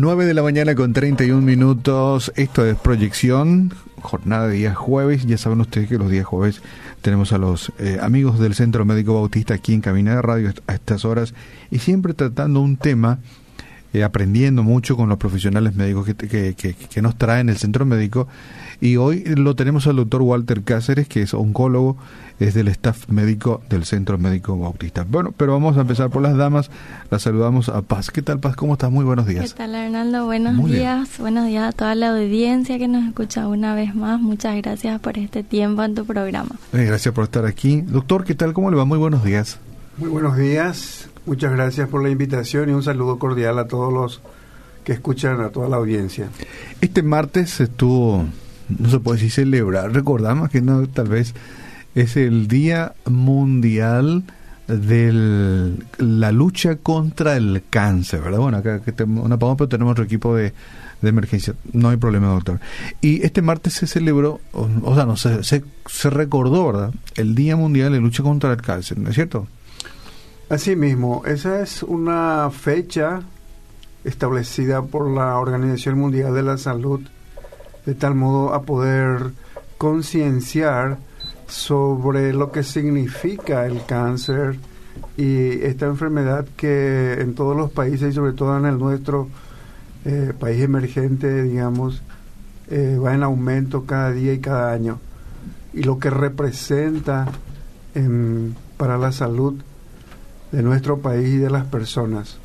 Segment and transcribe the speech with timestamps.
[0.00, 2.32] de la mañana, 9 de la mañana con 31 minutos.
[2.36, 5.26] Esto es proyección, jornada de días jueves.
[5.26, 6.62] Ya saben ustedes que los días jueves
[7.02, 10.74] tenemos a los eh, amigos del Centro Médico Bautista aquí en Cabina de Radio a
[10.74, 11.34] estas horas
[11.70, 13.18] y siempre tratando un tema,
[13.92, 17.84] eh, aprendiendo mucho con los profesionales médicos que, que, que, que nos traen el Centro
[17.84, 18.28] Médico.
[18.80, 21.96] Y hoy lo tenemos al doctor Walter Cáceres, que es oncólogo
[22.40, 25.04] es del staff médico del Centro Médico Bautista.
[25.08, 26.70] Bueno, pero vamos a empezar por las damas.
[27.10, 28.10] Las saludamos a Paz.
[28.10, 28.56] ¿Qué tal, Paz?
[28.56, 28.90] ¿Cómo estás?
[28.90, 29.52] Muy buenos días.
[29.52, 30.24] ¿Qué tal, Arnaldo?
[30.24, 31.18] Buenos días.
[31.18, 34.20] Buenos días a toda la audiencia que nos escucha una vez más.
[34.20, 36.56] Muchas gracias por este tiempo en tu programa.
[36.72, 37.82] Eh, gracias por estar aquí.
[37.82, 38.54] Doctor, ¿qué tal?
[38.54, 38.86] ¿Cómo le va?
[38.86, 39.58] Muy buenos días.
[39.98, 41.08] Muy buenos días.
[41.26, 44.20] Muchas gracias por la invitación y un saludo cordial a todos los
[44.84, 46.28] que escuchan, a toda la audiencia.
[46.80, 48.24] Este martes estuvo,
[48.78, 51.34] no se puede decir celebrar, recordamos que no, tal vez
[51.94, 54.24] es el Día Mundial
[54.66, 58.38] de la lucha contra el cáncer, ¿verdad?
[58.38, 60.52] Bueno, acá que tenemos una pausa, pero tenemos otro equipo de,
[61.02, 61.54] de, emergencia.
[61.72, 62.60] No hay problema, doctor.
[63.00, 66.94] Y este martes se celebró, o, sea, no, se, se, se, recordó, ¿verdad?
[67.16, 69.48] El Día Mundial de Lucha contra el Cáncer, ¿no es cierto?
[70.50, 73.20] Así mismo, esa es una fecha
[74.02, 76.98] establecida por la Organización Mundial de la Salud,
[77.86, 79.30] de tal modo a poder
[79.78, 80.98] concienciar
[81.46, 84.58] sobre lo que significa el cáncer
[85.16, 89.28] y esta enfermedad que en todos los países y sobre todo en el nuestro
[90.04, 92.02] eh, país emergente, digamos,
[92.70, 94.98] eh, va en aumento cada día y cada año.
[95.72, 97.28] Y lo que representa
[97.94, 99.54] en, para la salud
[100.52, 102.38] de nuestro país y de las personas.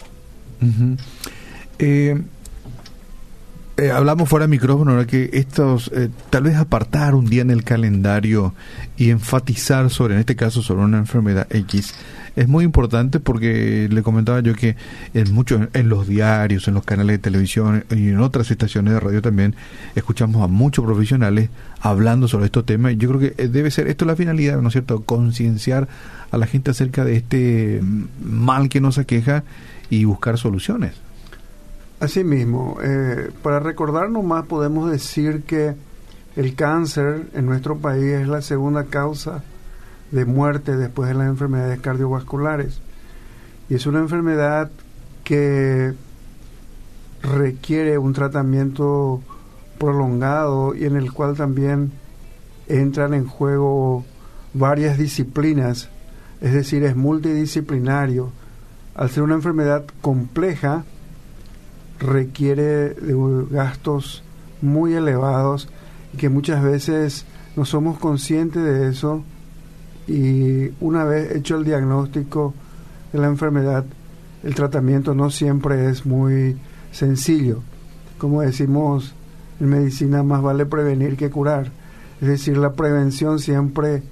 [3.78, 5.06] Eh, hablamos fuera de micrófono ¿no?
[5.06, 8.54] que estos eh, tal vez apartar un día en el calendario
[8.98, 11.94] y enfatizar sobre en este caso sobre una enfermedad X
[12.36, 14.76] es muy importante porque le comentaba yo que
[15.14, 19.00] en muchos en los diarios en los canales de televisión y en otras estaciones de
[19.00, 19.56] radio también
[19.96, 21.50] escuchamos a muchos profesionales
[21.82, 22.94] hablando sobre estos temas.
[22.94, 25.88] Y yo creo que debe ser esto la finalidad no es cierto concienciar
[26.32, 27.82] a la gente acerca de este
[28.22, 29.44] mal que nos aqueja
[29.90, 31.05] y buscar soluciones
[32.00, 35.76] Asimismo, eh, para recordarnos más podemos decir que
[36.36, 39.44] el cáncer en nuestro país es la segunda causa
[40.12, 42.82] de muerte después de las enfermedades cardiovasculares.
[43.70, 44.70] Y es una enfermedad
[45.24, 45.94] que
[47.22, 49.22] requiere un tratamiento
[49.80, 51.92] prolongado y en el cual también
[52.68, 54.06] entran en juego
[54.54, 55.90] varias disciplinas,
[56.42, 58.32] es decir, es multidisciplinario.
[58.96, 60.86] Al ser una enfermedad compleja,
[62.00, 64.24] requiere de gastos
[64.62, 65.70] muy elevados
[66.14, 67.26] y que muchas veces
[67.56, 69.24] no somos conscientes de eso
[70.08, 72.54] y una vez hecho el diagnóstico
[73.12, 73.86] de la enfermedad,
[74.44, 76.58] el tratamiento no siempre es muy
[76.92, 77.62] sencillo.
[78.18, 79.16] Como decimos
[79.60, 81.72] en medicina, más vale prevenir que curar.
[82.22, 84.04] Es decir, la prevención siempre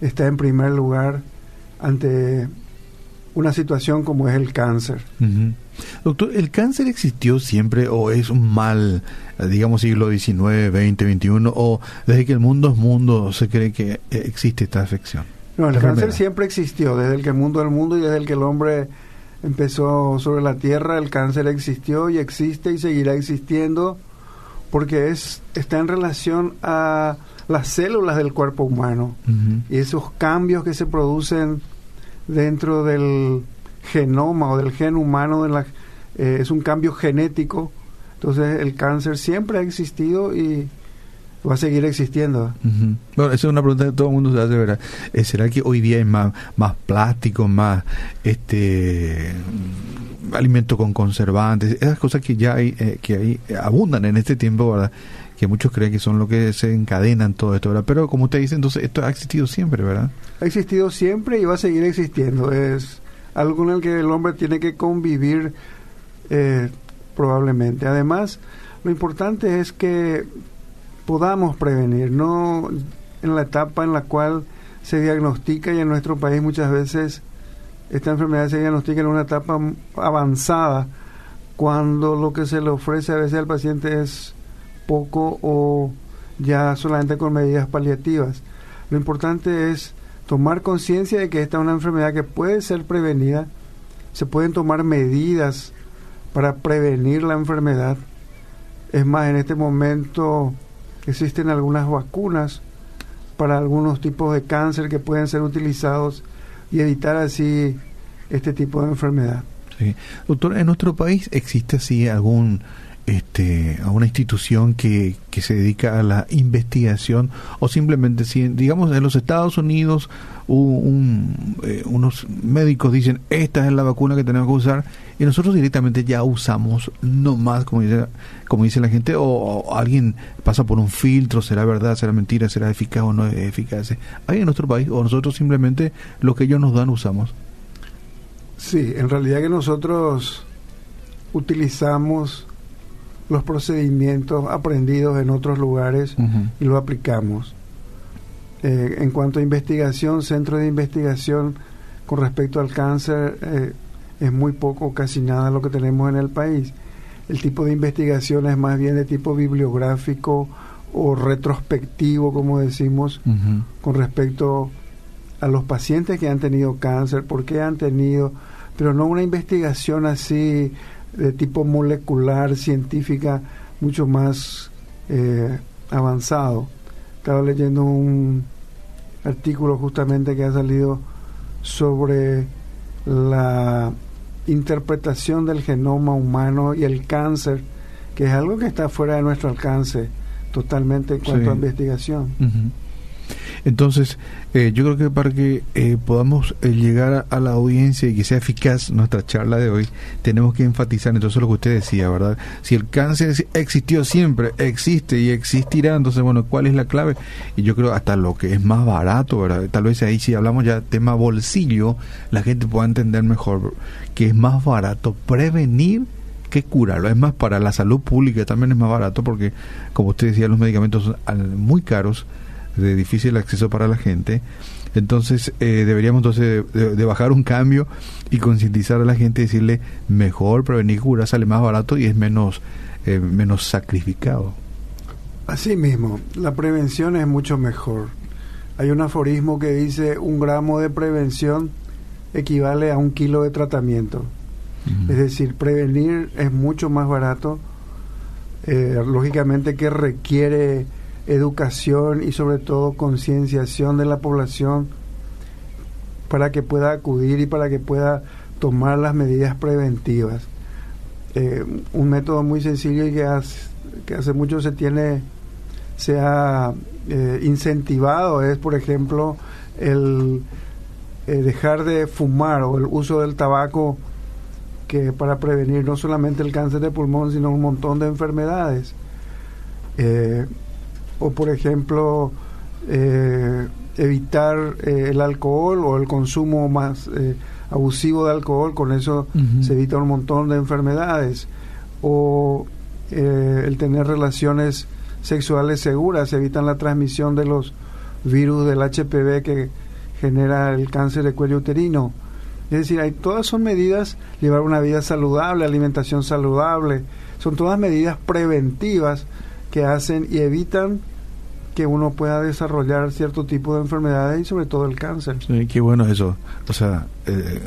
[0.00, 1.22] está en primer lugar
[1.78, 2.48] ante
[3.38, 5.00] una situación como es el cáncer.
[5.20, 5.54] Uh -huh.
[6.02, 9.02] Doctor, ¿el cáncer existió siempre o es un mal,
[9.38, 14.00] digamos, siglo XIX, XX, XXI, o desde que el mundo es mundo se cree que
[14.10, 15.22] existe esta afección?
[15.56, 18.26] No, el cáncer siempre existió, desde que el mundo es el mundo y desde el
[18.26, 18.88] que el hombre
[19.44, 23.98] empezó sobre la tierra, el cáncer existió y existe y seguirá existiendo
[24.72, 27.16] porque es está en relación a
[27.46, 29.62] las células del cuerpo humano uh -huh.
[29.70, 31.62] y esos cambios que se producen
[32.28, 33.42] dentro del
[33.82, 35.46] genoma o del gen humano
[36.16, 37.72] eh, es un cambio genético.
[38.14, 40.68] Entonces el cáncer siempre ha existido y
[41.48, 42.52] va a seguir existiendo.
[42.64, 44.78] Uh bueno esa es una pregunta que todo el mundo se hace verdad
[45.12, 47.84] eh, será que hoy día hay más más plástico más
[48.22, 49.32] este
[50.32, 54.72] alimento con conservantes esas cosas que ya hay eh, que hay abundan en este tiempo
[54.72, 54.92] verdad
[55.38, 57.84] que muchos creen que son lo que se encadenan todo esto, ¿verdad?
[57.86, 60.10] Pero como usted dice, entonces esto ha existido siempre, ¿verdad?
[60.40, 62.50] Ha existido siempre y va a seguir existiendo.
[62.50, 63.00] Es
[63.34, 65.52] algo con el que el hombre tiene que convivir
[66.28, 66.68] eh,
[67.16, 67.86] probablemente.
[67.86, 68.40] Además,
[68.82, 70.24] lo importante es que
[71.06, 72.68] podamos prevenir, no
[73.22, 74.44] en la etapa en la cual
[74.82, 77.22] se diagnostica y en nuestro país muchas veces
[77.90, 79.58] esta enfermedad se diagnostica en una etapa
[79.94, 80.88] avanzada
[81.56, 84.34] cuando lo que se le ofrece a veces al paciente es
[84.88, 85.92] poco o
[86.38, 88.42] ya solamente con medidas paliativas.
[88.90, 89.92] Lo importante es
[90.26, 93.46] tomar conciencia de que esta es una enfermedad que puede ser prevenida,
[94.14, 95.72] se pueden tomar medidas
[96.32, 97.98] para prevenir la enfermedad.
[98.92, 100.54] Es más, en este momento
[101.06, 102.62] existen algunas vacunas
[103.36, 106.24] para algunos tipos de cáncer que pueden ser utilizados
[106.72, 107.76] y evitar así
[108.30, 109.44] este tipo de enfermedad.
[109.78, 109.94] Sí.
[110.26, 112.62] Doctor, ¿en nuestro país existe así algún
[113.08, 118.94] este, a una institución que, que se dedica a la investigación o simplemente si digamos
[118.94, 120.10] en los Estados Unidos
[120.46, 124.84] un, eh, unos médicos dicen esta es la vacuna que tenemos que usar
[125.18, 128.04] y nosotros directamente ya usamos no más como dice,
[128.46, 130.14] como dice la gente o, alguien
[130.44, 133.94] pasa por un filtro será verdad será mentira será eficaz o no eficaz
[134.26, 137.32] hay en nuestro país o nosotros simplemente lo que ellos nos dan usamos.
[138.58, 140.44] Sí en realidad que nosotros
[141.32, 142.46] utilizamos
[143.28, 146.16] los procedimientos aprendidos en otros lugares
[146.60, 147.54] y lo aplicamos.
[148.62, 151.54] Eh, en cuanto a investigación, centro de investigación
[152.06, 153.72] con respecto al cáncer, eh,
[154.20, 156.72] es muy poco, casi nada lo que tenemos en el país.
[157.28, 160.48] El tipo de investigación es más bien de tipo bibliográfico
[160.92, 163.20] o retrospectivo, como decimos,
[163.82, 164.70] con respecto
[165.40, 168.32] a los pacientes que han tenido cáncer, por qué han tenido,
[168.76, 170.72] pero no una investigación así
[171.12, 173.42] de tipo molecular, científica,
[173.80, 174.70] mucho más
[175.08, 175.58] eh,
[175.90, 176.68] avanzado.
[177.18, 178.44] Estaba leyendo un
[179.24, 181.00] artículo justamente que ha salido
[181.62, 182.46] sobre
[183.04, 183.92] la
[184.46, 187.62] interpretación del genoma humano y el cáncer,
[188.14, 190.08] que es algo que está fuera de nuestro alcance
[190.52, 192.32] totalmente en cuanto a investigación.
[193.64, 194.18] Entonces,
[194.54, 198.24] eh, yo creo que para que eh, podamos eh, llegar a, la audiencia y que
[198.24, 199.88] sea eficaz nuestra charla de hoy,
[200.22, 202.38] tenemos que enfatizar entonces lo que usted decía, ¿verdad?
[202.62, 207.16] Si el cáncer existió siempre, existe y existirá, entonces, bueno, ¿cuál es la clave?
[207.56, 209.68] Y yo creo hasta lo que es más barato, ¿verdad?
[209.70, 211.96] Tal vez ahí si hablamos ya tema bolsillo,
[212.30, 213.74] la gente pueda entender mejor
[214.14, 216.02] que es más barato prevenir
[216.48, 217.08] que curarlo.
[217.08, 219.52] Es más, para la salud pública también es más barato porque,
[219.92, 222.26] como usted decía, los medicamentos son muy caros
[222.78, 224.40] de difícil acceso para la gente.
[224.94, 227.86] Entonces eh, deberíamos entonces de, bajar un cambio
[228.30, 232.60] y concientizar a la gente, decirle mejor prevenir cura sale más barato y es menos
[233.06, 234.54] eh, menos sacrificado.
[235.46, 238.08] Así mismo, la prevención es mucho mejor.
[238.76, 241.70] Hay un aforismo que dice un gramo de prevención
[242.34, 244.24] equivale a un kilo de tratamiento.
[245.08, 247.58] Es decir, prevenir es mucho más barato.
[248.66, 250.86] Eh, lógicamente que requiere
[251.28, 254.88] educación y sobre todo concienciación de la población
[256.28, 258.22] para que pueda acudir y para que pueda
[258.58, 260.46] tomar las medidas preventivas.
[261.34, 265.22] Eh, un método muy sencillo y que hace, mucho se tiene
[265.96, 266.72] se ha
[267.08, 269.36] eh, incentivado es por ejemplo
[269.78, 270.42] el
[271.26, 273.98] eh, dejar de fumar o el uso del tabaco
[274.86, 278.94] que para prevenir no solamente el cáncer de pulmón sino un montón de enfermedades
[281.20, 282.32] o por ejemplo
[282.88, 287.34] eh, evitar eh, el alcohol o el consumo más eh,
[287.70, 289.26] abusivo de alcohol, con eso
[289.60, 291.48] se evita un montón de enfermedades,
[292.00, 292.66] o
[293.10, 294.86] el tener relaciones
[295.22, 297.74] sexuales seguras, se evitan la transmisión de los
[298.24, 299.68] virus del HPV que
[300.20, 302.12] genera el cáncer de cuello uterino.
[302.70, 307.02] Es decir, hay, todas son medidas, llevar una vida saludable, alimentación saludable,
[307.38, 309.26] son todas medidas preventivas
[309.70, 311.00] que hacen y evitan
[311.78, 315.36] que uno pueda desarrollar cierto tipo de enfermedades y sobre todo el cáncer.
[315.46, 316.36] Sí, qué bueno eso.
[316.66, 317.60] O sea, eh,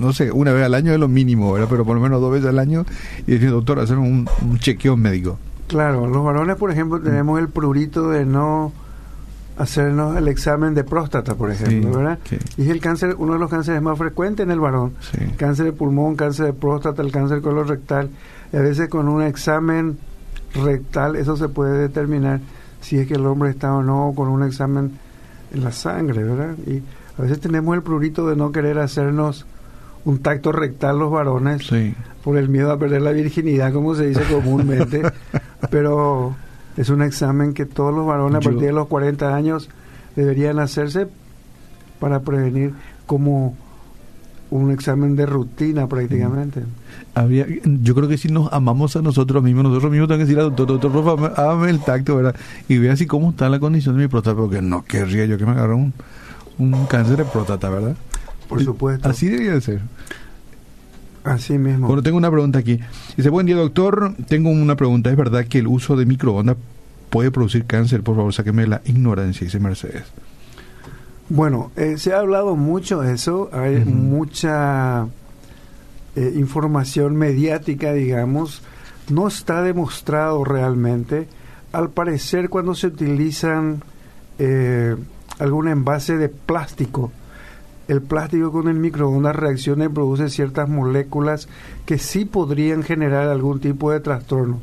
[0.00, 2.48] no sé, una vez al año es lo mínimo, pero por lo menos dos veces
[2.48, 2.84] al año
[3.28, 5.38] y decir, doctor, hacer un chequeo médico.
[5.66, 8.72] Claro, los varones, por ejemplo, tenemos el prurito de no
[9.56, 12.18] hacernos el examen de próstata, por ejemplo, ¿verdad?
[12.56, 14.92] Y es el cáncer, uno de los cánceres más frecuentes en el varón.
[15.36, 18.10] Cáncer de pulmón, cáncer de próstata, el cáncer colorectal.
[18.52, 19.98] Y a veces con un examen
[20.54, 22.40] rectal eso se puede determinar
[22.80, 24.92] si es que el hombre está o no con un examen
[25.52, 26.54] en la sangre, ¿verdad?
[26.66, 26.82] Y
[27.18, 29.46] a veces tenemos el prurito de no querer hacernos
[30.04, 31.68] un tacto rectal los varones
[32.22, 35.02] por el miedo a perder la virginidad, como se dice comúnmente.
[35.70, 36.36] Pero
[36.76, 39.68] es un examen que todos los varones a partir de los 40 años
[40.14, 41.08] deberían hacerse
[42.00, 42.74] para prevenir
[43.06, 43.56] como
[44.50, 46.62] un examen de rutina prácticamente.
[47.14, 50.38] Había, yo creo que si nos amamos a nosotros mismos, nosotros mismos tenemos que decir
[50.38, 52.36] al doctor, doctor, hágame el tacto, ¿verdad?
[52.68, 55.46] Y vea así cómo está la condición de mi próstata, porque no querría yo que
[55.46, 55.92] me agarre un,
[56.58, 57.96] un cáncer de próstata, ¿verdad?
[58.48, 59.08] Por supuesto.
[59.08, 59.80] Así debería de ser.
[61.26, 61.88] Así mismo.
[61.88, 62.78] Bueno, tengo una pregunta aquí.
[63.16, 65.10] Dice, buen día doctor, tengo una pregunta.
[65.10, 66.56] ¿Es verdad que el uso de microondas
[67.10, 68.04] puede producir cáncer?
[68.04, 70.04] Por favor, sáqueme la ignorancia, dice Mercedes.
[71.28, 75.08] Bueno, eh, se ha hablado mucho de eso, hay mucha
[76.14, 78.62] eh, información mediática, digamos,
[79.08, 81.26] no está demostrado realmente.
[81.72, 83.82] Al parecer, cuando se utilizan
[84.38, 84.94] eh,
[85.40, 87.10] algún envase de plástico,
[87.88, 91.48] el plástico con el microondas reacciona y produce ciertas moléculas
[91.84, 94.60] que sí podrían generar algún tipo de trastorno.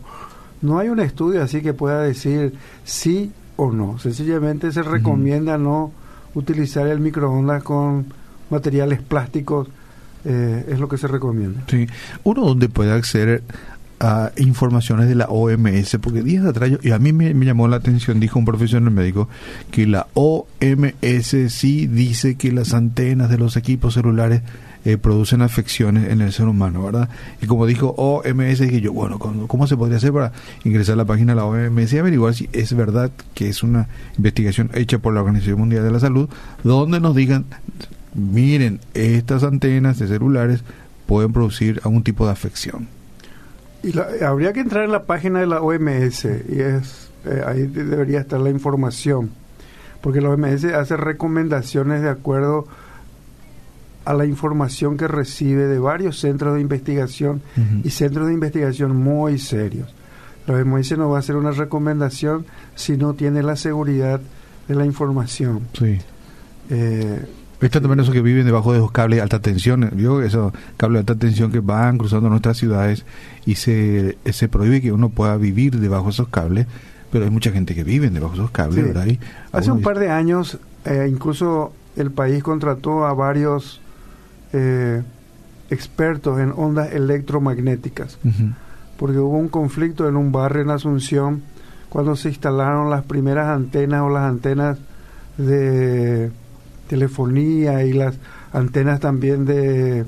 [0.62, 4.00] No hay un estudio así que pueda decir sí o no.
[4.00, 5.92] Sencillamente se recomienda no
[6.34, 8.08] utilizar el microondas con
[8.50, 9.68] materiales plásticos.
[10.26, 11.64] Eh, es lo que se recomienda.
[11.68, 11.86] Sí.
[12.24, 13.44] Uno donde puede acceder
[14.38, 18.38] informaciones de la OMS, porque días atrás, y a mí me, llamó la atención, dijo
[18.38, 19.30] un profesional médico,
[19.72, 24.42] que la OMS sí dice que las antenas de los equipos celulares
[24.86, 27.08] eh, producen afecciones en el ser humano, ¿verdad?
[27.42, 30.34] Y como dijo OMS, dije yo, bueno, ¿cómo se podría hacer para
[30.66, 33.88] ingresar a la página de la OMS y averiguar si es verdad que es una
[34.18, 36.28] investigación hecha por la Organización Mundial de la Salud,
[36.63, 37.46] donde nos digan,
[38.13, 40.63] miren, estas antenas de celulares
[41.06, 42.89] pueden producir algún tipo de afección?
[43.84, 48.19] Y habría que entrar en la página de la OMS y es eh, ahí debería
[48.19, 49.32] estar la información,
[50.02, 52.67] porque la OMS hace recomendaciones de acuerdo
[54.04, 57.41] a la información que recibe de varios centros de investigación
[57.84, 59.93] y centros de investigación muy serios.
[60.46, 64.19] La OMS no va a hacer una recomendación si no tiene la seguridad
[64.67, 65.62] de la información.
[65.72, 66.00] Sí.
[66.69, 67.26] Eh,
[67.65, 70.21] Está también esos que viven debajo de esos cables de alta tensión, ¿vio?
[70.21, 73.06] Esos cables de alta tensión que van cruzando nuestras ciudades
[73.45, 76.67] y se, se prohíbe que uno pueda vivir debajo de esos cables,
[77.12, 79.08] pero hay mucha gente que vive debajo de esos cables, ¿verdad?
[79.54, 83.80] Hace un par de años, eh, incluso el país contrató a varios
[84.52, 85.02] eh,
[85.69, 88.17] expertos en ondas electromagnéticas,
[88.97, 91.43] porque hubo un conflicto en un barrio en Asunción
[91.89, 94.78] cuando se instalaron las primeras antenas o las antenas
[95.38, 96.32] de
[96.93, 98.19] telefonía y las
[98.51, 100.06] antenas también de,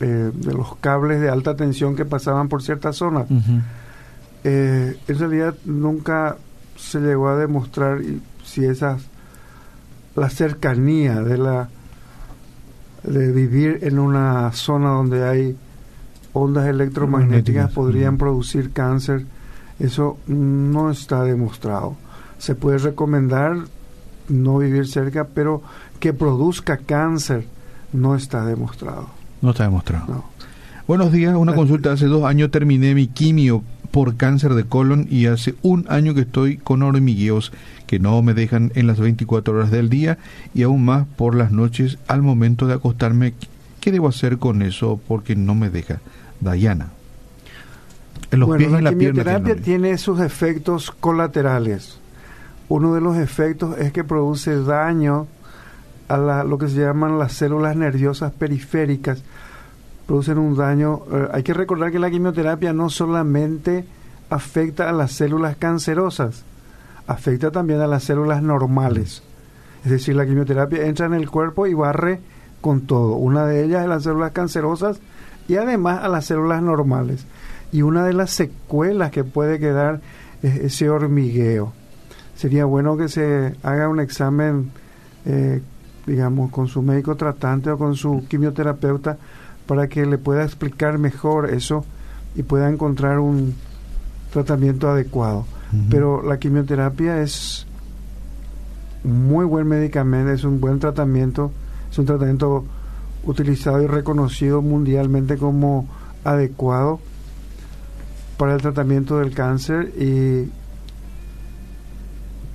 [0.00, 3.26] eh, de los cables de alta tensión que pasaban por ciertas zonas.
[4.42, 6.38] Eh, en realidad nunca
[6.78, 8.00] se llegó a demostrar
[8.42, 9.02] si esas
[10.14, 11.68] la cercanía de la
[13.02, 15.56] de vivir en una zona donde hay
[16.32, 19.26] ondas electromagnéticas podrían producir cáncer
[19.78, 21.96] eso no está demostrado.
[22.38, 23.58] Se puede recomendar
[24.28, 25.62] no vivir cerca, pero
[26.00, 27.46] que produzca cáncer
[27.92, 29.08] no está demostrado.
[29.42, 30.24] No está demostrado.
[30.86, 31.92] Buenos días, una consulta.
[31.92, 36.22] Hace dos años terminé mi quimio por cáncer de colon y hace un año que
[36.22, 37.52] estoy con hormigueos
[37.86, 40.18] que no me dejan en las 24 horas del día
[40.54, 43.34] y aún más por las noches al momento de acostarme.
[43.80, 45.00] ¿Qué debo hacer con eso?
[45.06, 46.00] Porque no me deja.
[46.40, 46.88] Dayana.
[48.30, 51.98] En los pies y la, quimioterapia tiene sus efectos colaterales
[52.68, 55.28] uno de los efectos es que produce daño
[56.08, 59.22] a la, lo que se llaman las células nerviosas periféricas.
[60.06, 61.02] Producen un daño.
[61.12, 63.84] Eh, hay que recordar que la quimioterapia no solamente
[64.30, 66.44] afecta a las células cancerosas,
[67.06, 69.22] afecta también a las células normales.
[69.84, 72.20] Es decir, la quimioterapia entra en el cuerpo y barre
[72.60, 73.14] con todo.
[73.14, 74.98] Una de ellas es las células cancerosas
[75.46, 77.24] y además a las células normales.
[77.70, 80.00] Y una de las secuelas que puede quedar
[80.42, 81.72] es ese hormigueo
[82.36, 84.70] sería bueno que se haga un examen,
[85.24, 85.62] eh,
[86.06, 89.16] digamos, con su médico tratante o con su quimioterapeuta
[89.66, 91.84] para que le pueda explicar mejor eso
[92.36, 93.54] y pueda encontrar un
[94.32, 95.46] tratamiento adecuado.
[95.90, 97.66] Pero la quimioterapia es
[99.02, 101.50] un muy buen medicamento, es un buen tratamiento,
[101.90, 102.64] es un tratamiento
[103.24, 105.88] utilizado y reconocido mundialmente como
[106.24, 107.00] adecuado
[108.36, 110.50] para el tratamiento del cáncer y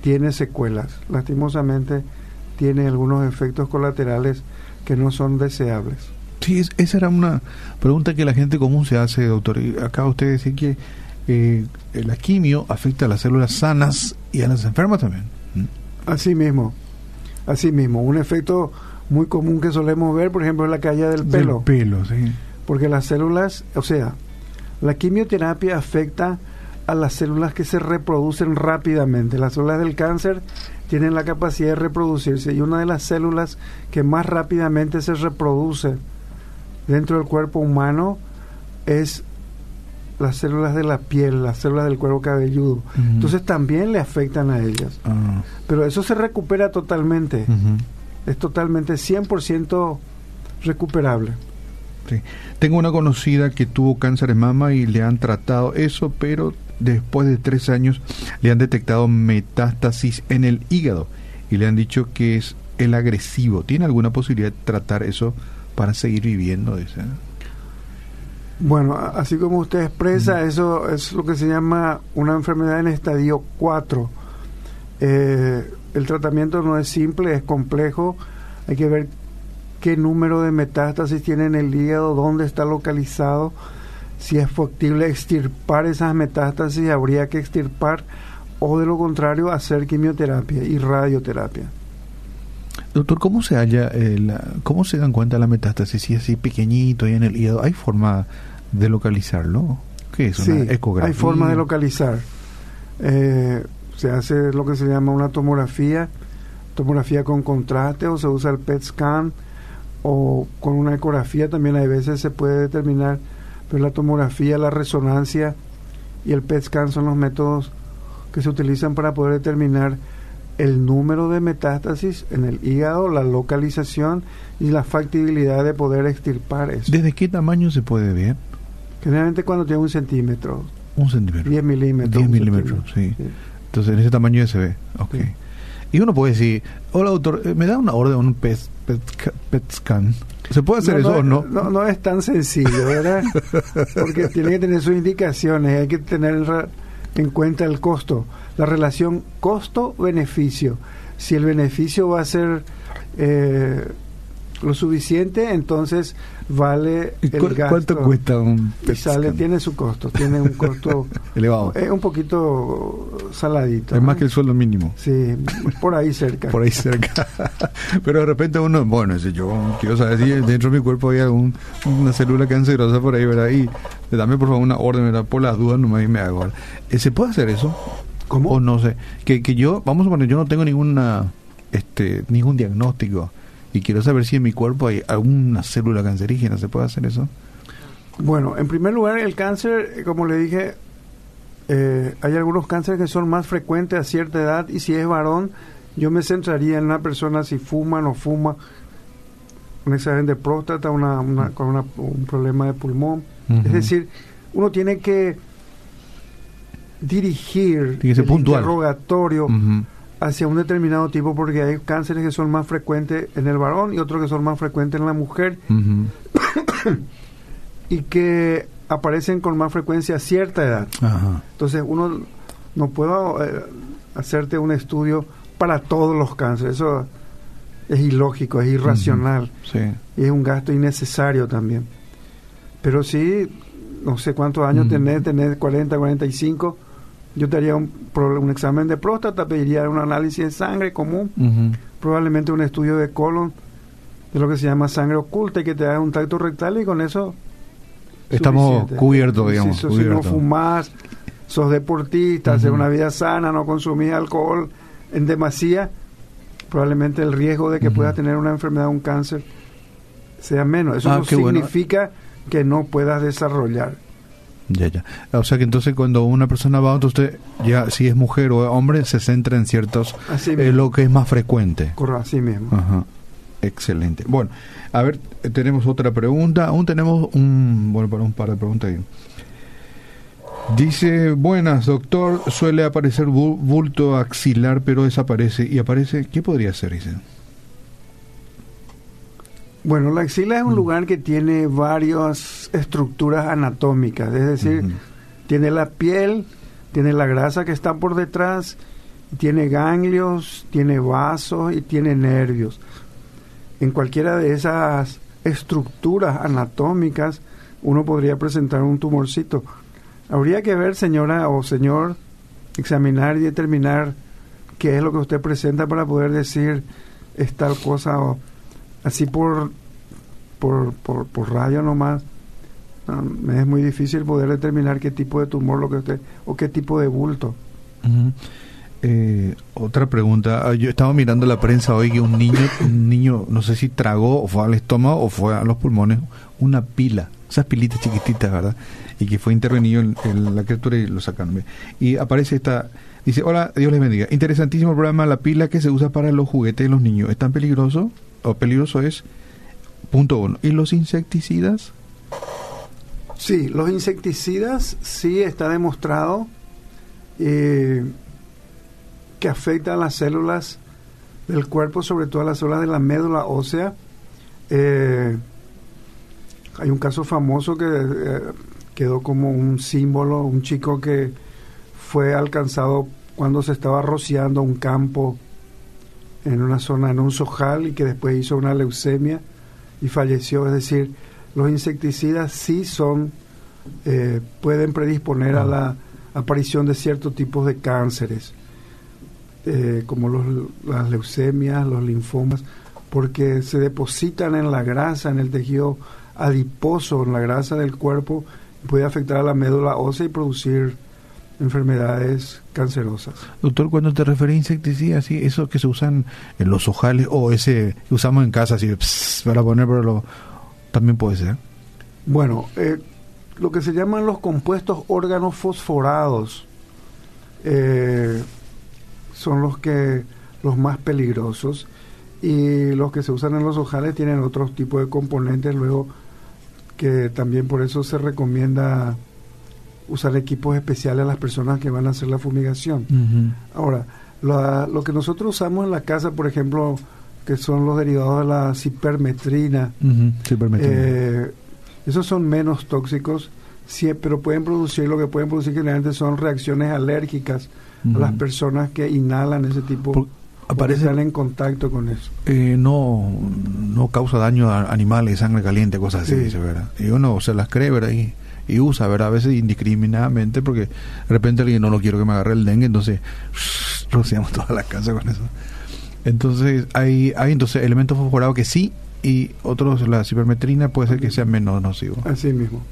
[0.02, 0.92] tiene secuelas.
[1.08, 2.02] Lastimosamente
[2.58, 4.42] tiene algunos efectos colaterales
[4.84, 5.96] que no son deseables.
[6.40, 7.40] Sí, esa era una
[7.80, 9.58] pregunta que la gente común se hace, doctor.
[9.82, 10.76] Acaba usted de decir que
[11.28, 15.24] eh, la quimio afecta a las células sanas y a las enfermas también.
[16.04, 16.74] Así mismo,
[17.46, 18.02] así mismo.
[18.02, 18.72] Un efecto
[19.08, 21.62] muy común que solemos ver, por ejemplo, es la caída del pelo.
[21.64, 22.32] Del pelo, sí.
[22.66, 24.14] Porque las células, o sea,
[24.80, 26.40] la quimioterapia afecta
[26.86, 29.38] a las células que se reproducen rápidamente.
[29.38, 30.42] Las células del cáncer
[30.88, 33.58] tienen la capacidad de reproducirse y una de las células
[33.90, 35.96] que más rápidamente se reproduce
[36.86, 38.18] dentro del cuerpo humano
[38.86, 39.24] es
[40.18, 42.82] las células de la piel, las células del cuero cabelludo.
[42.96, 45.00] Entonces también le afectan a ellas.
[45.04, 45.42] Ah.
[45.66, 47.46] Pero eso se recupera totalmente.
[48.26, 49.98] Es totalmente 100%
[50.62, 51.32] recuperable.
[52.58, 56.52] Tengo una conocida que tuvo cáncer de mama y le han tratado eso, pero
[56.84, 58.00] después de tres años
[58.40, 61.06] le han detectado metástasis en el hígado
[61.50, 63.62] y le han dicho que es el agresivo.
[63.62, 65.34] ¿Tiene alguna posibilidad de tratar eso
[65.74, 66.76] para seguir viviendo?
[68.58, 73.42] Bueno, así como usted expresa, eso es lo que se llama una enfermedad en estadio
[73.58, 74.10] 4.
[75.00, 78.16] Eh, el tratamiento no es simple, es complejo.
[78.68, 79.08] Hay que ver
[79.80, 83.52] qué número de metástasis tiene en el hígado, dónde está localizado
[84.22, 88.04] si es factible extirpar esas metástasis, habría que extirpar
[88.60, 91.64] o de lo contrario hacer quimioterapia y radioterapia.
[92.94, 93.90] Doctor, ¿cómo se halla,
[94.62, 96.02] cómo se dan cuenta la metástasis?
[96.02, 98.26] Si es así pequeñito y en el hígado, ¿hay forma
[98.70, 99.78] de localizarlo?
[100.16, 100.38] ¿Qué es?
[100.38, 102.20] ¿Una sí, hay forma de localizar.
[103.00, 103.64] Eh,
[103.96, 106.08] se hace lo que se llama una tomografía,
[106.76, 109.32] tomografía con contraste o se usa el PET scan
[110.04, 113.18] o con una ecografía también hay veces se puede determinar
[113.70, 115.54] pero la tomografía, la resonancia
[116.24, 117.72] y el PET scan son los métodos
[118.32, 119.96] que se utilizan para poder determinar
[120.58, 124.22] el número de metástasis en el hígado, la localización
[124.60, 126.92] y la factibilidad de poder extirpar eso.
[126.92, 128.36] ¿Desde qué tamaño se puede ver?
[129.02, 130.64] Generalmente cuando tiene un centímetro.
[130.96, 131.50] Un centímetro.
[131.50, 132.16] 10 milímetros.
[132.16, 133.14] 10 milímetros, sí.
[133.66, 134.76] Entonces en ese tamaño se ve.
[134.98, 135.14] Ok.
[135.92, 138.58] Y uno puede decir, hola doctor, eh, ¿me da una orden, un PET,
[139.50, 140.14] PET, scan?
[140.52, 141.44] ¿Se puede hacer eso o no?
[141.48, 141.70] no?
[141.70, 143.22] No es tan sencillo, ¿verdad?
[143.94, 146.68] Porque tiene que tener sus indicaciones, hay que tener
[147.14, 150.78] en cuenta el costo, la relación costo-beneficio.
[151.16, 152.64] Si el beneficio va a ser
[153.16, 153.86] eh,
[154.62, 156.14] lo suficiente, entonces
[156.48, 157.68] vale el gasto.
[157.68, 161.72] ¿Cuánto cuesta un sale, Tiene su costo, tiene un costo elevado.
[161.74, 163.96] Es un poquito saladito.
[163.96, 164.94] Es más que el sueldo mínimo.
[164.96, 165.36] Sí,
[165.80, 166.48] por ahí cerca.
[166.48, 167.26] por ahí cerca.
[168.04, 171.20] Pero de repente uno, bueno, si yo quiero saber si dentro de mi cuerpo hay
[171.20, 173.48] alguna célula cancerosa por ahí, ¿verdad?
[173.50, 173.68] Y
[174.14, 175.24] dame por favor una orden, ¿verdad?
[175.24, 176.46] Por las dudas nomás y me hago.
[176.90, 177.74] Eh, ¿Se puede hacer eso?
[178.28, 178.50] ¿Cómo?
[178.50, 178.96] O no sé.
[179.24, 181.32] Que, que yo, vamos a poner, yo no tengo ninguna,
[181.72, 183.30] este, ningún diagnóstico
[183.72, 186.58] y quiero saber si en mi cuerpo hay alguna célula cancerígena.
[186.58, 187.28] ¿Se puede hacer eso?
[188.18, 190.74] Bueno, en primer lugar, el cáncer, como le dije,
[191.68, 195.52] eh, hay algunos cánceres que son más frecuentes a cierta edad y si es varón,
[195.96, 198.56] yo me centraría en una persona si fuma o no fuma,
[199.84, 203.24] un examen de próstata, una, una, con un problema de pulmón.
[203.64, 204.08] Es decir,
[204.54, 205.36] uno tiene que
[207.00, 209.48] dirigir el interrogatorio
[210.22, 213.98] hacia un determinado tipo porque hay cánceres que son más frecuentes en el varón y
[213.98, 215.58] otros que son más frecuentes en la mujer.
[217.88, 220.88] Y que aparecen con más frecuencia a cierta edad.
[221.52, 222.20] Entonces uno
[222.74, 223.12] no puede
[223.44, 223.64] eh,
[224.14, 225.26] hacerte un estudio
[225.58, 227.06] para todos los cánceres, eso
[227.88, 229.50] es ilógico, es irracional.
[230.16, 231.86] Y es un gasto innecesario también.
[232.80, 233.50] Pero sí,
[234.04, 236.78] no sé cuántos años tenés, tenés 40, 45
[237.34, 242.52] yo te haría un, un examen de próstata, pediría un análisis de sangre común, probablemente
[242.52, 243.52] un estudio de colon,
[244.32, 246.84] de lo que se llama sangre oculta, y que te haga un tacto rectal y
[246.84, 247.34] con eso...
[248.30, 249.76] Estamos cubiertos, digamos.
[249.78, 250.90] Si, no fumas,
[251.46, 254.70] sos deportista, haces una vida sana, no consumís alcohol
[255.12, 255.90] en demasía,
[256.70, 259.42] probablemente el riesgo de que puedas tener una enfermedad, un cáncer,
[260.40, 260.96] sea menos.
[260.96, 262.10] Eso ah, no significa
[262.48, 263.94] que no puedas desarrollar.
[264.72, 265.04] Ya, ya.
[265.32, 269.04] O sea que entonces cuando una persona va, entonces ya si es mujer o hombre,
[269.04, 270.14] se centra en ciertos,
[270.46, 271.92] eh, lo que es más frecuente.
[271.94, 272.68] Correcto, así mismo.
[272.72, 273.04] Ajá.
[273.62, 274.24] Excelente.
[274.26, 274.50] Bueno,
[274.92, 276.66] a ver, eh, tenemos otra pregunta.
[276.66, 278.98] Aún tenemos un, bueno, para un par de preguntas ahí.
[280.76, 286.92] Dice, buenas, doctor, suele aparecer bulto axilar, pero desaparece y aparece, ¿qué podría ser?
[286.92, 287.14] Dice.
[289.84, 290.76] Bueno, la axila es un mm.
[290.76, 294.94] lugar que tiene varias estructuras anatómicas, es decir,
[295.46, 296.46] tiene la piel,
[296.92, 298.76] tiene la grasa que está por detrás,
[299.38, 302.80] tiene ganglios, tiene vasos y tiene nervios.
[303.80, 307.40] En cualquiera de esas estructuras anatómicas
[307.82, 309.64] uno podría presentar un tumorcito.
[310.28, 312.16] Habría que ver, señora o señor,
[312.76, 314.14] examinar y determinar
[314.78, 316.84] qué es lo que usted presenta para poder decir
[317.36, 318.38] es tal cosa o
[319.04, 319.70] así por,
[320.58, 322.22] por, por, por radio nomás,
[323.42, 327.00] me es muy difícil poder determinar qué tipo de tumor lo que o qué tipo
[327.00, 327.54] de bulto.
[329.04, 333.46] Eh, otra pregunta, ah, yo estaba mirando la prensa hoy que un niño, un niño,
[333.48, 336.20] no sé si tragó o fue al estómago o fue a los pulmones,
[336.60, 338.76] una pila, esas pilitas chiquititas, ¿verdad?
[339.18, 341.64] Y que fue intervenido en, la criatura y lo sacaron.
[341.98, 342.90] Y aparece esta,
[343.26, 346.84] dice, hola, Dios les bendiga, interesantísimo programa, la pila que se usa para los juguetes
[346.84, 348.12] de los niños, ¿es tan peligroso?
[348.42, 349.24] ¿O peligroso es?
[350.10, 350.58] Punto uno.
[350.62, 351.92] ¿Y los insecticidas?
[353.36, 356.46] Sí, los insecticidas sí está demostrado
[357.38, 358.04] eh,
[359.40, 360.78] que afectan las células
[361.48, 363.94] del cuerpo, sobre todo las células de la médula ósea.
[364.70, 365.36] Eh,
[366.78, 368.40] hay un caso famoso que eh,
[368.94, 371.32] quedó como un símbolo, un chico que
[371.98, 375.38] fue alcanzado cuando se estaba rociando un campo
[376.44, 379.40] en una zona, en un sojal, y que después hizo una leucemia
[380.00, 380.66] y falleció.
[380.66, 381.12] Es decir,
[381.54, 383.32] los insecticidas sí son,
[384.04, 385.96] eh, pueden predisponer a la
[386.34, 388.52] aparición de ciertos tipos de cánceres,
[389.66, 390.44] eh, como los,
[390.84, 392.64] las leucemias, los linfomas,
[393.10, 395.98] porque se depositan en la grasa, en el tejido
[396.34, 398.44] adiposo, en la grasa del cuerpo,
[398.88, 400.96] puede afectar a la médula ósea y producir
[401.62, 403.34] enfermedades cancerosas.
[403.62, 405.38] Doctor, cuando te referís a insecticidas, ¿sí?
[405.38, 406.26] eso que se usan
[406.58, 408.94] en los ojales o ese que usamos en casa así,
[409.44, 410.24] para poner, pero lo,
[410.90, 411.56] también puede ser.
[412.26, 412.98] Bueno, eh,
[413.58, 416.66] lo que se llaman los compuestos órganos fosforados
[417.64, 418.42] eh,
[419.34, 420.24] son los que
[420.62, 421.86] los más peligrosos
[422.40, 426.08] y los que se usan en los ojales tienen otros tipos de componentes luego
[426.96, 429.16] que también por eso se recomienda
[430.08, 433.06] usar equipos especiales a las personas que van a hacer la fumigación.
[433.74, 434.06] Ahora,
[434.42, 436.96] lo, que nosotros usamos en la casa, por ejemplo,
[437.46, 439.92] que son los derivados de la cipermetrina,
[440.78, 441.52] eh,
[442.06, 443.50] esos son menos tóxicos,
[443.86, 447.68] sí, pero pueden producir, lo que pueden producir generalmente son reacciones alérgicas
[448.14, 450.28] a las personas que inhalan ese tipo
[450.68, 452.30] aparece en contacto con eso.
[452.46, 453.30] Eh, no
[453.94, 456.90] no causa daño a animales, sangre caliente, cosas así, ¿verdad?
[456.98, 458.10] Y uno se las cree, ¿verdad?
[458.10, 458.32] Y,
[458.68, 459.28] y usa, ¿verdad?
[459.28, 460.88] A veces indiscriminadamente porque de
[461.28, 463.20] repente alguien no lo quiero que me agarre el dengue, entonces
[464.10, 465.42] rociamos toda la casa con eso.
[466.24, 471.30] Entonces hay, hay entonces elementos fosforados que sí y otros, la cibermetrina puede ser que
[471.30, 472.16] sea menos nocivo.
[472.24, 472.82] Así mismo.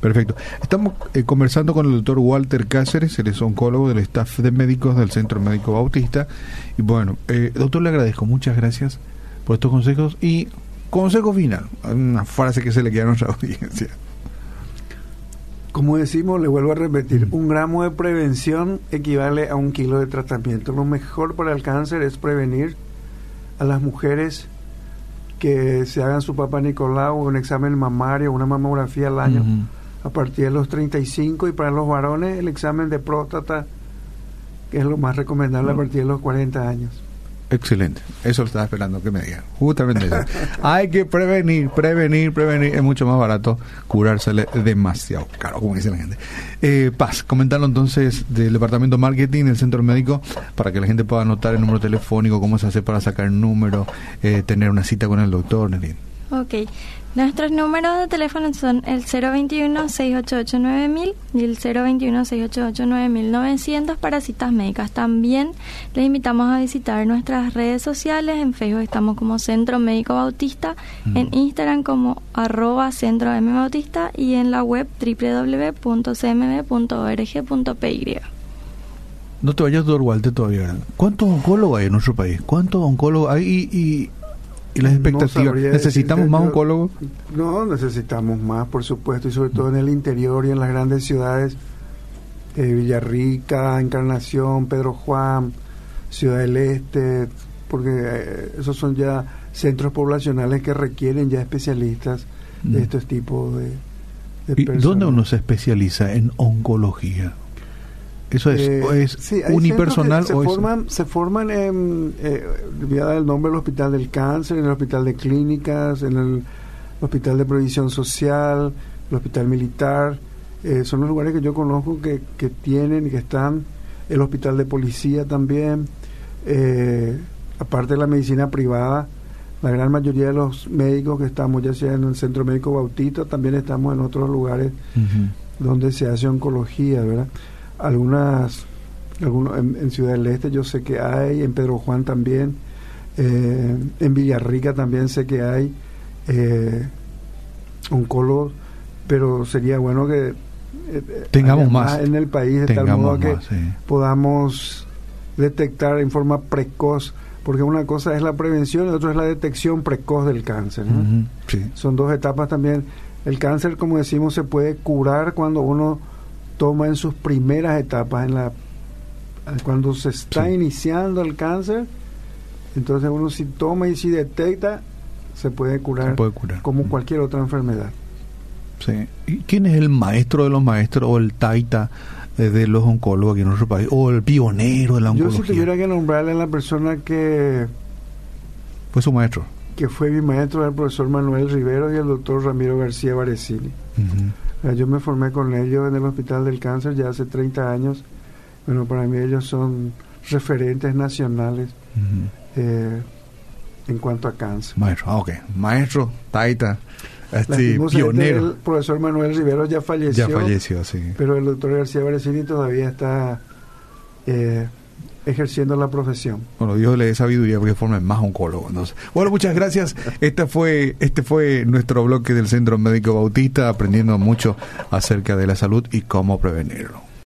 [0.00, 0.36] Perfecto.
[0.62, 4.96] Estamos eh, conversando con el doctor Walter Cáceres, él es oncólogo del staff de médicos
[4.96, 6.28] del Centro Médico Bautista.
[6.76, 9.00] Y bueno, eh, doctor, le agradezco, muchas gracias
[9.44, 10.16] por estos consejos.
[10.20, 10.48] Y
[10.90, 13.88] consejo final, una frase que se le queda a nuestra audiencia.
[15.72, 20.06] Como decimos, le vuelvo a repetir, un gramo de prevención equivale a un kilo de
[20.06, 20.72] tratamiento.
[20.72, 22.76] Lo mejor para el cáncer es prevenir
[23.58, 24.48] a las mujeres
[25.38, 29.44] que se hagan su papá Nicolau, un examen mamario, una mamografía al año
[30.02, 33.66] a partir de los 35 y para los varones el examen de próstata,
[34.70, 37.02] que es lo más recomendable a partir de los 40 años.
[37.50, 39.42] Excelente, eso lo estaba esperando que me digan.
[39.58, 40.16] Justamente eso.
[40.62, 42.74] Hay que prevenir, prevenir, prevenir.
[42.74, 46.18] Es mucho más barato curársele demasiado caro, como dice la gente.
[46.60, 50.20] Eh, Paz, comentarlo entonces del departamento marketing del centro médico
[50.54, 53.40] para que la gente pueda anotar el número telefónico, cómo se hace para sacar el
[53.40, 53.86] número,
[54.22, 55.70] eh, tener una cita con el doctor.
[56.30, 56.54] Ok,
[57.14, 64.90] Nuestros números de teléfono son el 021-688-9000 y el 021-688-9900 para citas médicas.
[64.90, 65.52] También
[65.94, 68.36] les invitamos a visitar nuestras redes sociales.
[68.36, 70.76] En Facebook estamos como Centro Médico Bautista,
[71.14, 76.18] en Instagram como arroba Centro M Bautista y en la web www.cmm.org.py.
[79.40, 80.74] No te vayas, doctor Walter, todavía.
[80.96, 82.40] ¿Cuántos oncólogos hay en nuestro país?
[82.44, 83.44] ¿Cuántos oncólogos hay?
[83.44, 84.10] y y
[84.82, 85.54] las expectativas.
[85.54, 86.90] ¿Necesitamos más oncólogos?
[87.34, 91.04] No, necesitamos más, por supuesto, y sobre todo en el interior y en las grandes
[91.04, 91.56] ciudades,
[92.56, 95.52] eh, Villarrica, Encarnación, Pedro Juan,
[96.10, 97.28] Ciudad del Este,
[97.68, 102.26] porque eh, esos son ya centros poblacionales que requieren ya especialistas
[102.62, 102.82] de mm.
[102.82, 103.72] estos tipos de,
[104.46, 107.34] de ¿Y ¿Dónde uno se especializa en oncología?
[108.30, 112.44] ¿Eso es, eh, es unipersonal se o forman, Se forman en, eh,
[112.86, 116.16] voy a dar el nombre del Hospital del Cáncer, en el Hospital de Clínicas, en
[116.16, 116.42] el
[117.00, 118.72] Hospital de Provisión Social,
[119.10, 120.18] el Hospital Militar.
[120.62, 123.64] Eh, son los lugares que yo conozco que, que tienen y que están.
[124.08, 125.86] El Hospital de Policía también.
[126.46, 127.18] Eh,
[127.58, 129.06] aparte de la medicina privada,
[129.62, 133.24] la gran mayoría de los médicos que estamos, ya sea en el Centro Médico Bautista,
[133.24, 134.72] también estamos en otros lugares
[135.58, 137.26] donde se hace oncología, ¿verdad?
[137.78, 138.64] Algunas,
[139.20, 142.56] algunos, en, Ciudad del Este yo sé que hay, en Pedro Juan también,
[143.16, 145.74] eh, en Villarrica también sé que hay
[146.28, 146.88] eh,
[147.90, 148.52] oncólogos,
[149.06, 150.34] pero sería bueno que
[150.90, 153.36] eh, tengamos más, en el país de tal modo que
[153.86, 154.86] podamos
[155.36, 157.14] detectar en forma precoz
[157.48, 160.84] porque una cosa es la prevención y otra es la detección precoz del cáncer.
[161.72, 162.84] Son dos etapas también.
[163.24, 165.98] El cáncer, como decimos, se puede curar cuando uno
[166.58, 168.52] toma en sus primeras etapas, en la
[169.62, 171.86] cuando se está iniciando el cáncer,
[172.76, 174.82] entonces uno si toma y si detecta,
[175.34, 176.16] se puede curar,
[176.60, 177.90] como cualquier otra enfermedad.
[178.80, 179.06] Sí.
[179.26, 181.90] ¿Y quién es el maestro de los maestros o el taita
[182.36, 183.88] de los oncólogos aquí en nuestro país?
[183.90, 185.38] ¿O el pionero de la oncología?
[185.38, 187.66] Yo si tuviera que nombrarle a la persona que...
[188.92, 189.44] Fue su maestro.
[189.76, 193.70] Que fue mi maestro, el profesor Manuel Rivero y el doctor Ramiro García Varecini.
[194.62, 198.04] Yo me formé con ellos en el Hospital del Cáncer ya hace 30 años.
[198.66, 199.92] Bueno, para mí ellos son
[200.30, 201.70] referentes nacionales
[202.56, 203.02] eh,
[203.86, 204.76] en cuanto a cáncer.
[204.76, 205.30] Maestro, ah, ok.
[205.56, 206.78] Maestro, Taita,
[207.32, 208.50] este, pionero.
[208.50, 210.28] El profesor Manuel Rivero ya falleció.
[210.28, 211.14] Ya falleció, sí.
[211.16, 213.40] Pero el doctor García Varecini todavía está
[214.26, 214.68] eh,
[215.28, 216.40] ejerciendo la profesión.
[216.58, 218.66] Bueno, Dios le dé sabiduría porque forme más oncólogo.
[218.68, 218.96] Entonces.
[219.14, 219.94] Bueno, muchas gracias.
[220.20, 224.56] Este fue, este fue nuestro bloque del Centro Médico Bautista, aprendiendo mucho
[224.90, 227.07] acerca de la salud y cómo prevenirlo.